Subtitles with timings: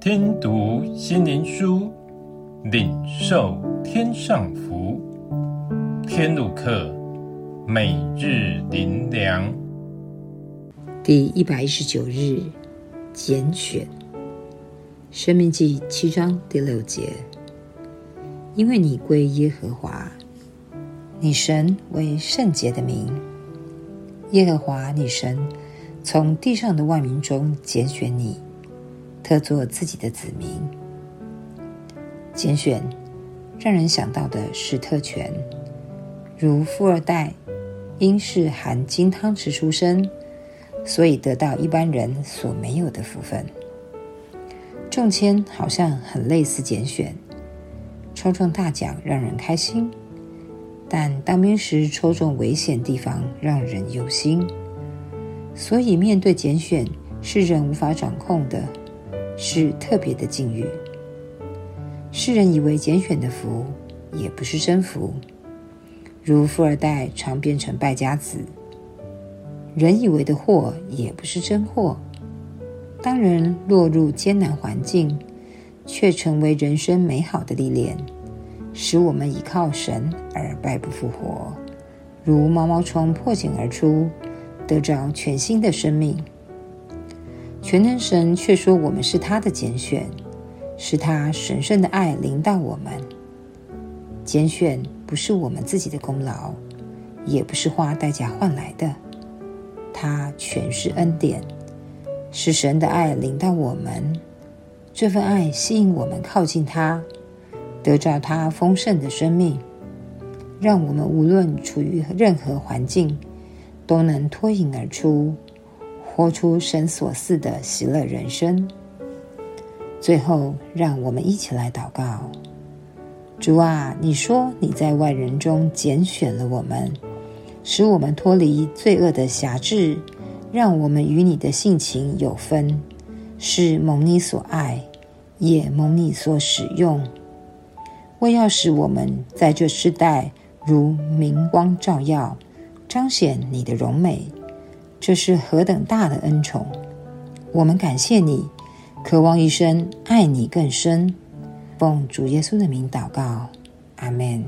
[0.00, 1.90] 听读心灵书，
[2.70, 5.00] 领受天上福。
[6.06, 6.94] 天路客，
[7.66, 9.52] 每日灵粮，
[11.02, 12.40] 第一百一十九日，
[13.12, 13.84] 拣选。
[15.10, 17.08] 生命记七章第六节，
[18.54, 20.08] 因为你归耶和华，
[21.18, 23.08] 你神为圣洁的名。
[24.30, 25.36] 耶和华你神
[26.06, 28.40] 从地上的万民中拣选你，
[29.24, 30.48] 特作自己的子民。
[32.32, 32.80] 拣选
[33.58, 35.32] 让人想到的是特权，
[36.38, 37.34] 如富二代
[37.98, 40.08] 因是含金汤匙出生，
[40.84, 43.44] 所以得到一般人所没有的福分。
[44.88, 47.16] 中签好像很类似拣选，
[48.14, 49.90] 抽中大奖让人开心。
[50.88, 54.46] 但当兵时抽中危险地方，让人忧心。
[55.56, 56.86] 所以面对拣选，
[57.22, 58.62] 是人无法掌控的，
[59.38, 60.66] 是特别的境遇。
[62.12, 63.64] 世人以为拣选的福，
[64.12, 65.14] 也不是真福。
[66.22, 68.38] 如富二代常变成败家子，
[69.74, 71.96] 人以为的祸，也不是真祸。
[73.02, 75.18] 当人落入艰难环境，
[75.86, 77.96] 却成为人生美好的历练。
[78.74, 81.50] 使我们倚靠神而败不复活，
[82.22, 84.06] 如毛毛虫破茧而出，
[84.66, 86.16] 得着全新的生命。
[87.62, 90.06] 全能神却说我们是他的拣选，
[90.76, 92.92] 是他神圣的爱临到我们。
[94.24, 96.52] 拣选不是我们自己的功劳，
[97.24, 98.94] 也不是花代价换来的，
[99.92, 101.40] 它全是恩典，
[102.30, 104.20] 是神的爱临到我们。
[104.92, 107.02] 这份爱吸引我们靠近他。
[107.82, 109.56] 得着他丰盛的生命，
[110.60, 113.16] 让我们无论处于任何环境，
[113.86, 115.34] 都能脱颖而出，
[116.04, 118.68] 活出神所赐的喜乐人生。
[120.00, 122.30] 最后，让我们一起来祷告：
[123.38, 126.92] 主啊，你说你在万人中拣选了我们，
[127.64, 129.98] 使我们脱离罪恶的辖制，
[130.52, 132.80] 让我们与你的性情有分，
[133.38, 134.80] 是蒙你所爱，
[135.38, 137.02] 也蒙你所使用。
[138.20, 140.30] 为要使我们在这世代
[140.66, 142.36] 如明光照耀，
[142.96, 144.22] 彰显你的荣美，
[144.98, 146.66] 这是何等大的恩宠！
[147.52, 148.48] 我们感谢你，
[149.04, 151.14] 渴望一生爱你更深。
[151.78, 153.50] 奉主耶稣的名祷告，
[153.96, 154.42] 阿门。